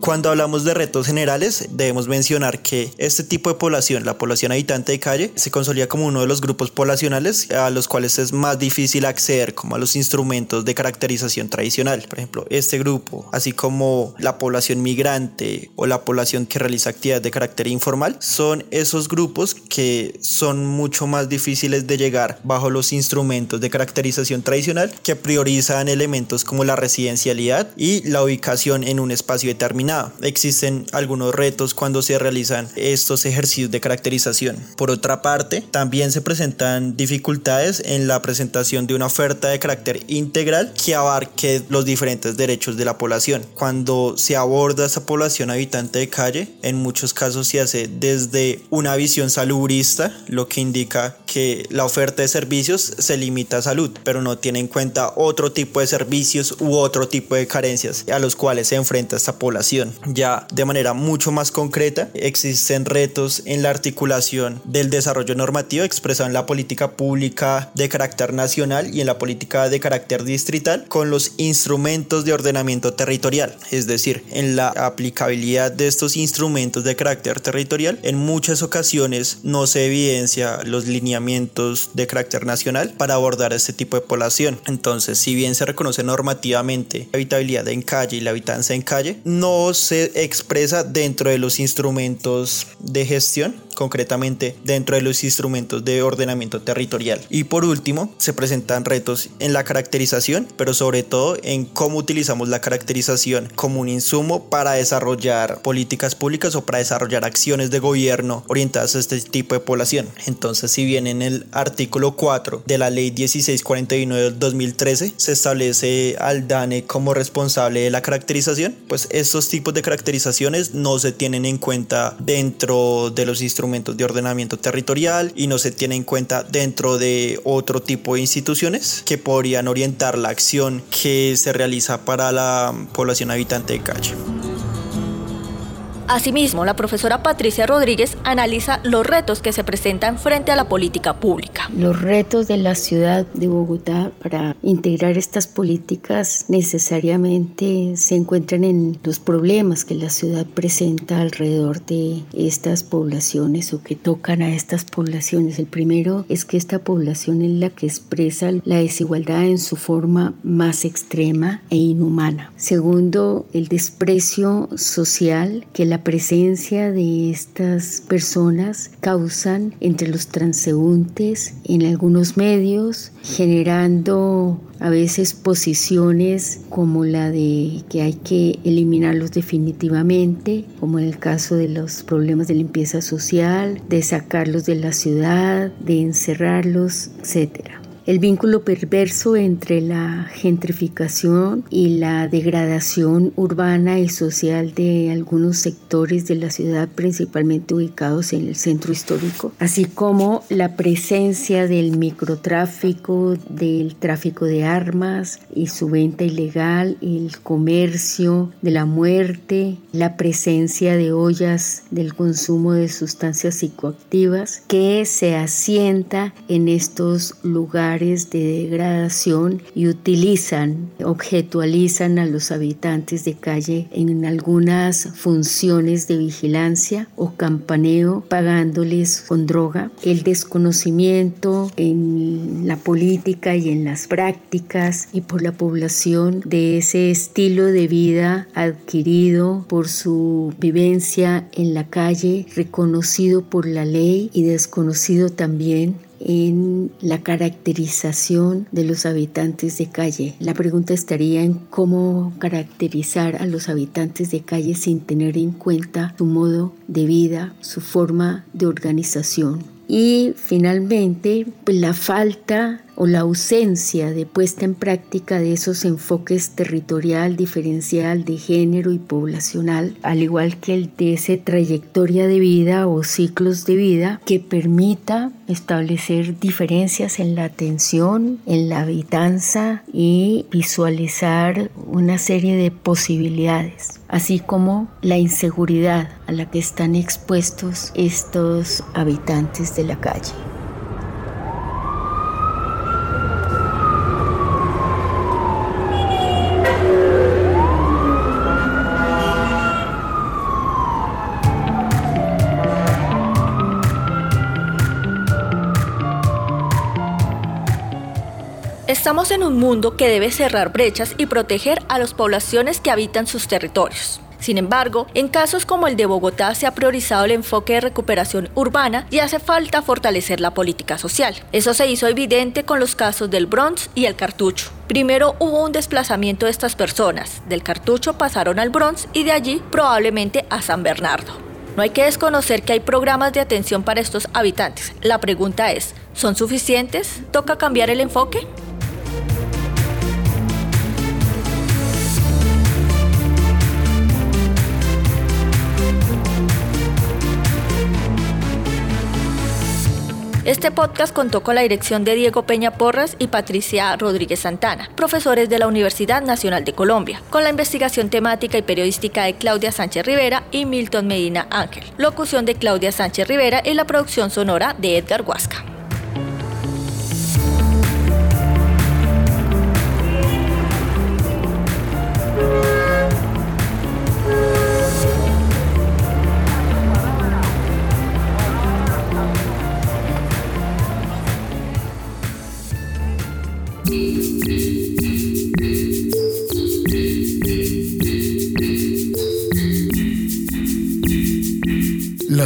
Cuando 0.00 0.30
hablamos 0.30 0.64
de 0.64 0.72
retos 0.72 1.06
generales, 1.06 1.68
debemos 1.72 2.08
mencionar 2.08 2.62
que 2.62 2.90
este 2.96 3.22
tipo 3.22 3.50
de 3.50 3.56
población, 3.56 4.06
la 4.06 4.16
población 4.16 4.50
habitante 4.50 4.92
de 4.92 4.98
calle, 4.98 5.30
se 5.34 5.50
consolida 5.50 5.88
como 5.88 6.06
uno 6.06 6.22
de 6.22 6.26
los 6.26 6.40
grupos 6.40 6.70
poblacionales 6.70 7.50
a 7.50 7.68
los 7.68 7.86
cuales 7.86 8.18
es 8.18 8.32
más 8.32 8.58
difícil 8.58 9.04
acceder 9.04 9.54
como 9.54 9.76
a 9.76 9.78
los 9.78 9.96
instrumentos 9.96 10.64
de 10.64 10.74
caracterización 10.74 11.50
tradicional. 11.50 12.06
Por 12.08 12.18
ejemplo, 12.18 12.46
este 12.48 12.78
grupo, 12.78 13.28
así 13.30 13.52
como 13.52 14.14
la 14.18 14.38
población 14.38 14.80
migrante 14.80 15.70
o 15.76 15.84
la 15.84 16.02
población 16.02 16.46
que 16.46 16.58
realiza 16.58 16.88
actividades 16.88 17.22
de 17.22 17.30
carácter 17.30 17.66
informal, 17.66 18.16
son 18.20 18.64
esos 18.70 19.06
grupos 19.06 19.54
que 19.54 20.18
son 20.22 20.64
mucho 20.64 21.06
más 21.06 21.28
difíciles 21.28 21.86
de 21.86 21.98
llegar 21.98 22.40
bajo 22.42 22.70
los 22.70 22.94
instrumentos 22.94 23.60
de 23.60 23.68
caracterización 23.68 24.42
tradicional 24.42 24.94
que 25.02 25.14
priorizan 25.14 25.88
elementos 25.88 26.44
como 26.44 26.64
la 26.64 26.74
residencialidad 26.74 27.68
y 27.76 28.08
la 28.08 28.22
ubicación 28.22 28.82
en 28.82 28.98
un 28.98 29.10
espacio 29.10 29.50
determinado 29.50 29.89
Existen 30.22 30.86
algunos 30.92 31.34
retos 31.34 31.74
cuando 31.74 32.02
se 32.02 32.18
realizan 32.18 32.68
estos 32.76 33.24
ejercicios 33.24 33.70
de 33.70 33.80
caracterización. 33.80 34.56
Por 34.76 34.90
otra 34.90 35.22
parte, 35.22 35.62
también 35.70 36.12
se 36.12 36.20
presentan 36.20 36.96
dificultades 36.96 37.82
en 37.84 38.06
la 38.06 38.22
presentación 38.22 38.86
de 38.86 38.94
una 38.94 39.06
oferta 39.06 39.48
de 39.48 39.58
carácter 39.58 40.02
integral 40.06 40.72
que 40.74 40.94
abarque 40.94 41.62
los 41.68 41.84
diferentes 41.84 42.36
derechos 42.36 42.76
de 42.76 42.84
la 42.84 42.98
población. 42.98 43.44
Cuando 43.54 44.16
se 44.16 44.36
aborda 44.36 44.86
esa 44.86 45.06
población 45.06 45.50
habitante 45.50 45.98
de 45.98 46.08
calle, 46.08 46.48
en 46.62 46.76
muchos 46.76 47.12
casos 47.12 47.48
se 47.48 47.60
hace 47.60 47.88
desde 47.88 48.60
una 48.70 48.94
visión 48.96 49.30
salubrista, 49.30 50.14
lo 50.28 50.48
que 50.48 50.60
indica 50.60 51.16
que 51.32 51.64
la 51.70 51.84
oferta 51.84 52.22
de 52.22 52.28
servicios 52.28 52.92
se 52.98 53.16
limita 53.16 53.58
a 53.58 53.62
salud, 53.62 53.92
pero 54.02 54.20
no 54.20 54.38
tiene 54.38 54.58
en 54.58 54.66
cuenta 54.66 55.12
otro 55.14 55.52
tipo 55.52 55.78
de 55.78 55.86
servicios 55.86 56.56
u 56.58 56.74
otro 56.74 57.06
tipo 57.06 57.36
de 57.36 57.46
carencias 57.46 58.04
a 58.12 58.18
los 58.18 58.34
cuales 58.34 58.66
se 58.66 58.74
enfrenta 58.74 59.16
esta 59.16 59.38
población. 59.38 59.92
Ya 60.06 60.48
de 60.52 60.64
manera 60.64 60.92
mucho 60.92 61.30
más 61.30 61.52
concreta, 61.52 62.08
existen 62.14 62.84
retos 62.84 63.42
en 63.44 63.62
la 63.62 63.70
articulación 63.70 64.60
del 64.64 64.90
desarrollo 64.90 65.36
normativo 65.36 65.84
expresado 65.84 66.26
en 66.26 66.34
la 66.34 66.46
política 66.46 66.96
pública 66.96 67.70
de 67.76 67.88
carácter 67.88 68.32
nacional 68.32 68.92
y 68.92 69.00
en 69.00 69.06
la 69.06 69.18
política 69.18 69.68
de 69.68 69.78
carácter 69.78 70.24
distrital 70.24 70.86
con 70.88 71.10
los 71.10 71.34
instrumentos 71.36 72.24
de 72.24 72.32
ordenamiento 72.32 72.94
territorial, 72.94 73.54
es 73.70 73.86
decir, 73.86 74.24
en 74.32 74.56
la 74.56 74.70
aplicabilidad 74.70 75.70
de 75.70 75.86
estos 75.86 76.16
instrumentos 76.16 76.82
de 76.82 76.96
carácter 76.96 77.40
territorial, 77.40 78.00
en 78.02 78.16
muchas 78.16 78.62
ocasiones 78.62 79.38
no 79.44 79.68
se 79.68 79.86
evidencia 79.86 80.64
los 80.64 80.86
lineamientos 80.86 81.19
de 81.20 82.06
carácter 82.06 82.46
nacional 82.46 82.94
para 82.96 83.14
abordar 83.14 83.52
este 83.52 83.72
tipo 83.72 83.96
de 83.96 84.02
población. 84.02 84.60
Entonces, 84.66 85.18
si 85.18 85.34
bien 85.34 85.54
se 85.54 85.66
reconoce 85.66 86.02
normativamente 86.02 87.08
la 87.12 87.16
habitabilidad 87.18 87.68
en 87.68 87.82
calle 87.82 88.16
y 88.16 88.20
la 88.20 88.30
habitancia 88.30 88.74
en 88.74 88.82
calle, 88.82 89.18
no 89.24 89.74
se 89.74 90.22
expresa 90.24 90.82
dentro 90.82 91.30
de 91.30 91.38
los 91.38 91.60
instrumentos 91.60 92.66
de 92.80 93.06
gestión, 93.06 93.54
concretamente 93.74 94.56
dentro 94.64 94.96
de 94.96 95.02
los 95.02 95.24
instrumentos 95.24 95.84
de 95.84 96.02
ordenamiento 96.02 96.60
territorial. 96.60 97.20
Y 97.30 97.44
por 97.44 97.64
último, 97.64 98.12
se 98.18 98.32
presentan 98.32 98.84
retos 98.84 99.30
en 99.38 99.52
la 99.52 99.64
caracterización, 99.64 100.48
pero 100.56 100.74
sobre 100.74 101.02
todo 101.02 101.36
en 101.42 101.64
cómo 101.64 101.98
utilizamos 101.98 102.48
la 102.48 102.60
caracterización 102.60 103.48
como 103.54 103.80
un 103.80 103.88
insumo 103.88 104.50
para 104.50 104.72
desarrollar 104.72 105.62
políticas 105.62 106.14
públicas 106.14 106.54
o 106.56 106.64
para 106.64 106.78
desarrollar 106.78 107.24
acciones 107.24 107.70
de 107.70 107.78
gobierno 107.78 108.44
orientadas 108.48 108.96
a 108.96 108.98
este 108.98 109.20
tipo 109.20 109.54
de 109.54 109.60
población. 109.60 110.08
Entonces, 110.26 110.70
si 110.70 110.84
bien 110.84 111.06
en 111.10 111.22
el 111.22 111.46
artículo 111.52 112.16
4 112.16 112.62
de 112.66 112.78
la 112.78 112.90
ley 112.90 113.10
1641 113.10 114.14
del 114.14 114.38
2013 114.38 115.14
se 115.16 115.32
establece 115.32 116.16
al 116.18 116.48
DANE 116.48 116.84
como 116.84 117.14
responsable 117.14 117.80
de 117.80 117.90
la 117.90 118.02
caracterización, 118.02 118.74
pues 118.88 119.08
estos 119.10 119.48
tipos 119.48 119.74
de 119.74 119.82
caracterizaciones 119.82 120.74
no 120.74 120.98
se 120.98 121.12
tienen 121.12 121.44
en 121.44 121.58
cuenta 121.58 122.16
dentro 122.18 123.10
de 123.10 123.26
los 123.26 123.42
instrumentos 123.42 123.96
de 123.96 124.04
ordenamiento 124.04 124.58
territorial 124.58 125.32
y 125.36 125.46
no 125.46 125.58
se 125.58 125.70
tienen 125.70 125.98
en 125.98 126.04
cuenta 126.04 126.42
dentro 126.42 126.98
de 126.98 127.40
otro 127.44 127.82
tipo 127.82 128.14
de 128.14 128.20
instituciones 128.20 129.02
que 129.04 129.18
podrían 129.18 129.68
orientar 129.68 130.16
la 130.16 130.28
acción 130.28 130.82
que 130.90 131.36
se 131.36 131.52
realiza 131.52 132.04
para 132.04 132.32
la 132.32 132.74
población 132.92 133.30
habitante 133.30 133.74
de 133.74 133.82
calle. 133.82 134.14
Asimismo, 136.10 136.64
la 136.64 136.74
profesora 136.74 137.22
Patricia 137.22 137.68
Rodríguez 137.68 138.16
analiza 138.24 138.80
los 138.82 139.06
retos 139.06 139.40
que 139.40 139.52
se 139.52 139.62
presentan 139.62 140.18
frente 140.18 140.50
a 140.50 140.56
la 140.56 140.68
política 140.68 141.20
pública. 141.20 141.70
Los 141.72 142.02
retos 142.02 142.48
de 142.48 142.56
la 142.56 142.74
ciudad 142.74 143.26
de 143.26 143.46
Bogotá 143.46 144.10
para 144.20 144.56
integrar 144.60 145.16
estas 145.16 145.46
políticas 145.46 146.46
necesariamente 146.48 147.92
se 147.96 148.16
encuentran 148.16 148.64
en 148.64 148.98
los 149.04 149.20
problemas 149.20 149.84
que 149.84 149.94
la 149.94 150.10
ciudad 150.10 150.46
presenta 150.46 151.20
alrededor 151.20 151.86
de 151.86 152.24
estas 152.32 152.82
poblaciones 152.82 153.72
o 153.72 153.80
que 153.80 153.94
tocan 153.94 154.42
a 154.42 154.52
estas 154.52 154.84
poblaciones. 154.84 155.60
El 155.60 155.66
primero 155.66 156.24
es 156.28 156.44
que 156.44 156.56
esta 156.56 156.80
población 156.80 157.40
es 157.42 157.52
la 157.52 157.70
que 157.70 157.86
expresa 157.86 158.50
la 158.64 158.78
desigualdad 158.78 159.44
en 159.44 159.58
su 159.58 159.76
forma 159.76 160.34
más 160.42 160.84
extrema 160.84 161.62
e 161.70 161.76
inhumana. 161.76 162.52
Segundo, 162.56 163.46
el 163.52 163.68
desprecio 163.68 164.68
social 164.74 165.64
que 165.72 165.86
la 165.86 165.99
presencia 166.02 166.92
de 166.92 167.30
estas 167.30 168.02
personas 168.06 168.90
causan 169.00 169.74
entre 169.80 170.08
los 170.08 170.28
transeúntes 170.28 171.54
en 171.64 171.84
algunos 171.84 172.36
medios, 172.36 173.12
generando 173.22 174.60
a 174.80 174.90
veces 174.90 175.34
posiciones 175.34 176.62
como 176.68 177.04
la 177.04 177.30
de 177.30 177.82
que 177.88 178.02
hay 178.02 178.14
que 178.14 178.58
eliminarlos 178.64 179.30
definitivamente, 179.32 180.64
como 180.80 180.98
en 180.98 181.06
el 181.06 181.18
caso 181.18 181.56
de 181.56 181.68
los 181.68 182.02
problemas 182.02 182.48
de 182.48 182.54
limpieza 182.54 183.02
social, 183.02 183.80
de 183.88 184.02
sacarlos 184.02 184.64
de 184.64 184.76
la 184.76 184.92
ciudad, 184.92 185.70
de 185.80 186.02
encerrarlos, 186.02 187.10
etcétera 187.20 187.79
el 188.06 188.18
vínculo 188.18 188.64
perverso 188.64 189.36
entre 189.36 189.80
la 189.80 190.26
gentrificación 190.32 191.64
y 191.70 191.98
la 191.98 192.28
degradación 192.28 193.32
urbana 193.36 193.98
y 193.98 194.08
social 194.08 194.74
de 194.74 195.10
algunos 195.10 195.58
sectores 195.58 196.26
de 196.26 196.36
la 196.36 196.50
ciudad, 196.50 196.88
principalmente 196.88 197.74
ubicados 197.74 198.32
en 198.32 198.48
el 198.48 198.56
centro 198.56 198.92
histórico, 198.92 199.52
así 199.58 199.84
como 199.84 200.42
la 200.48 200.76
presencia 200.76 201.66
del 201.66 201.96
microtráfico, 201.96 203.36
del 203.48 203.94
tráfico 203.96 204.46
de 204.46 204.64
armas 204.64 205.40
y 205.54 205.66
su 205.66 205.88
venta 205.88 206.24
ilegal, 206.24 206.96
el 207.00 207.38
comercio 207.42 208.50
de 208.62 208.70
la 208.70 208.86
muerte, 208.86 209.76
la 209.92 210.16
presencia 210.16 210.96
de 210.96 211.12
ollas 211.12 211.84
del 211.90 212.14
consumo 212.14 212.72
de 212.72 212.88
sustancias 212.88 213.56
psicoactivas 213.56 214.62
que 214.66 215.04
se 215.04 215.36
asienta 215.36 216.34
en 216.48 216.68
estos 216.68 217.34
lugares 217.42 217.89
de 217.98 218.68
degradación 218.68 219.62
y 219.74 219.88
utilizan, 219.88 220.90
objetualizan 221.04 222.20
a 222.20 222.26
los 222.26 222.52
habitantes 222.52 223.24
de 223.24 223.34
calle 223.34 223.88
en 223.90 224.24
algunas 224.24 225.08
funciones 225.14 226.06
de 226.06 226.18
vigilancia 226.18 227.08
o 227.16 227.34
campaneo, 227.34 228.22
pagándoles 228.28 229.22
con 229.26 229.46
droga. 229.46 229.90
El 230.04 230.22
desconocimiento 230.22 231.70
en 231.76 232.62
la 232.66 232.76
política 232.76 233.56
y 233.56 233.70
en 233.70 233.84
las 233.84 234.06
prácticas 234.06 235.08
y 235.12 235.22
por 235.22 235.42
la 235.42 235.52
población 235.52 236.42
de 236.44 236.78
ese 236.78 237.10
estilo 237.10 237.64
de 237.66 237.88
vida 237.88 238.46
adquirido 238.54 239.64
por 239.68 239.88
su 239.88 240.54
vivencia 240.60 241.48
en 241.52 241.74
la 241.74 241.88
calle, 241.88 242.46
reconocido 242.54 243.42
por 243.42 243.66
la 243.66 243.84
ley 243.84 244.30
y 244.32 244.44
desconocido 244.44 245.30
también 245.30 245.96
en 246.20 246.92
la 247.00 247.22
caracterización 247.22 248.66
de 248.70 248.84
los 248.84 249.06
habitantes 249.06 249.78
de 249.78 249.86
calle. 249.86 250.34
La 250.38 250.54
pregunta 250.54 250.94
estaría 250.94 251.42
en 251.42 251.54
cómo 251.54 252.32
caracterizar 252.38 253.36
a 253.36 253.46
los 253.46 253.68
habitantes 253.68 254.30
de 254.30 254.40
calle 254.40 254.74
sin 254.74 255.00
tener 255.00 255.36
en 255.36 255.52
cuenta 255.52 256.14
su 256.18 256.26
modo 256.26 256.74
de 256.88 257.06
vida, 257.06 257.54
su 257.60 257.80
forma 257.80 258.44
de 258.52 258.66
organización. 258.66 259.64
Y 259.88 260.34
finalmente, 260.36 261.46
la 261.66 261.94
falta 261.94 262.80
o 263.00 263.06
la 263.06 263.20
ausencia 263.20 264.10
de 264.10 264.26
puesta 264.26 264.66
en 264.66 264.74
práctica 264.74 265.38
de 265.38 265.54
esos 265.54 265.86
enfoques 265.86 266.50
territorial, 266.50 267.34
diferencial, 267.34 268.26
de 268.26 268.36
género 268.36 268.92
y 268.92 268.98
poblacional, 268.98 269.96
al 270.02 270.22
igual 270.22 270.58
que 270.58 270.74
el 270.74 270.94
de 270.98 271.14
esa 271.14 271.34
trayectoria 271.42 272.26
de 272.26 272.38
vida 272.38 272.86
o 272.86 273.02
ciclos 273.02 273.64
de 273.64 273.76
vida 273.76 274.20
que 274.26 274.38
permita 274.38 275.32
establecer 275.48 276.38
diferencias 276.38 277.20
en 277.20 277.36
la 277.36 277.44
atención, 277.44 278.38
en 278.44 278.68
la 278.68 278.82
habitanza 278.82 279.82
y 279.90 280.44
visualizar 280.50 281.70
una 281.86 282.18
serie 282.18 282.54
de 282.54 282.70
posibilidades, 282.70 283.98
así 284.08 284.40
como 284.40 284.90
la 285.00 285.16
inseguridad 285.16 286.10
a 286.26 286.32
la 286.32 286.50
que 286.50 286.58
están 286.58 286.94
expuestos 286.94 287.92
estos 287.94 288.84
habitantes 288.92 289.74
de 289.74 289.84
la 289.84 289.98
calle. 289.98 290.49
En 309.30 309.44
un 309.44 309.58
mundo 309.58 309.96
que 309.96 310.08
debe 310.08 310.32
cerrar 310.32 310.72
brechas 310.72 311.14
y 311.16 311.26
proteger 311.26 311.82
a 311.88 312.00
las 312.00 312.14
poblaciones 312.14 312.80
que 312.80 312.90
habitan 312.90 313.28
sus 313.28 313.46
territorios. 313.46 314.20
Sin 314.40 314.58
embargo, 314.58 315.06
en 315.14 315.28
casos 315.28 315.66
como 315.66 315.86
el 315.86 315.96
de 315.96 316.06
Bogotá 316.06 316.54
se 316.56 316.66
ha 316.66 316.74
priorizado 316.74 317.26
el 317.26 317.30
enfoque 317.30 317.74
de 317.74 317.80
recuperación 317.82 318.48
urbana 318.56 319.06
y 319.08 319.20
hace 319.20 319.38
falta 319.38 319.82
fortalecer 319.82 320.40
la 320.40 320.52
política 320.52 320.98
social. 320.98 321.36
Eso 321.52 321.74
se 321.74 321.86
hizo 321.86 322.08
evidente 322.08 322.64
con 322.64 322.80
los 322.80 322.96
casos 322.96 323.30
del 323.30 323.46
Bronx 323.46 323.88
y 323.94 324.06
el 324.06 324.16
Cartucho. 324.16 324.70
Primero 324.88 325.36
hubo 325.38 325.62
un 325.62 325.70
desplazamiento 325.70 326.46
de 326.46 326.52
estas 326.52 326.74
personas, 326.74 327.42
del 327.48 327.62
Cartucho 327.62 328.14
pasaron 328.14 328.58
al 328.58 328.70
Bronx 328.70 329.06
y 329.12 329.22
de 329.22 329.32
allí 329.32 329.62
probablemente 329.70 330.44
a 330.50 330.60
San 330.60 330.82
Bernardo. 330.82 331.34
No 331.76 331.82
hay 331.82 331.90
que 331.90 332.04
desconocer 332.04 332.62
que 332.62 332.72
hay 332.72 332.80
programas 332.80 333.32
de 333.32 333.40
atención 333.40 333.84
para 333.84 334.00
estos 334.00 334.28
habitantes. 334.32 334.92
La 335.02 335.18
pregunta 335.18 335.70
es, 335.70 335.94
¿son 336.14 336.34
suficientes? 336.34 337.20
¿Toca 337.30 337.56
cambiar 337.58 337.90
el 337.90 338.00
enfoque? 338.00 338.48
Este 350.46 350.70
podcast 350.70 351.14
contó 351.14 351.42
con 351.42 351.54
la 351.54 351.60
dirección 351.60 352.02
de 352.02 352.14
Diego 352.14 352.44
Peña 352.44 352.70
Porras 352.70 353.14
y 353.18 353.26
Patricia 353.26 353.94
Rodríguez 353.96 354.40
Santana, 354.40 354.88
profesores 354.96 355.50
de 355.50 355.58
la 355.58 355.66
Universidad 355.66 356.22
Nacional 356.22 356.64
de 356.64 356.72
Colombia, 356.72 357.20
con 357.28 357.44
la 357.44 357.50
investigación 357.50 358.08
temática 358.08 358.56
y 358.56 358.62
periodística 358.62 359.24
de 359.24 359.34
Claudia 359.34 359.70
Sánchez 359.70 360.06
Rivera 360.06 360.44
y 360.50 360.64
Milton 360.64 361.08
Medina 361.08 361.46
Ángel, 361.50 361.84
locución 361.98 362.46
de 362.46 362.54
Claudia 362.54 362.90
Sánchez 362.90 363.28
Rivera 363.28 363.60
y 363.62 363.74
la 363.74 363.84
producción 363.84 364.30
sonora 364.30 364.74
de 364.78 364.96
Edgar 364.96 365.22
Huasca. 365.22 365.69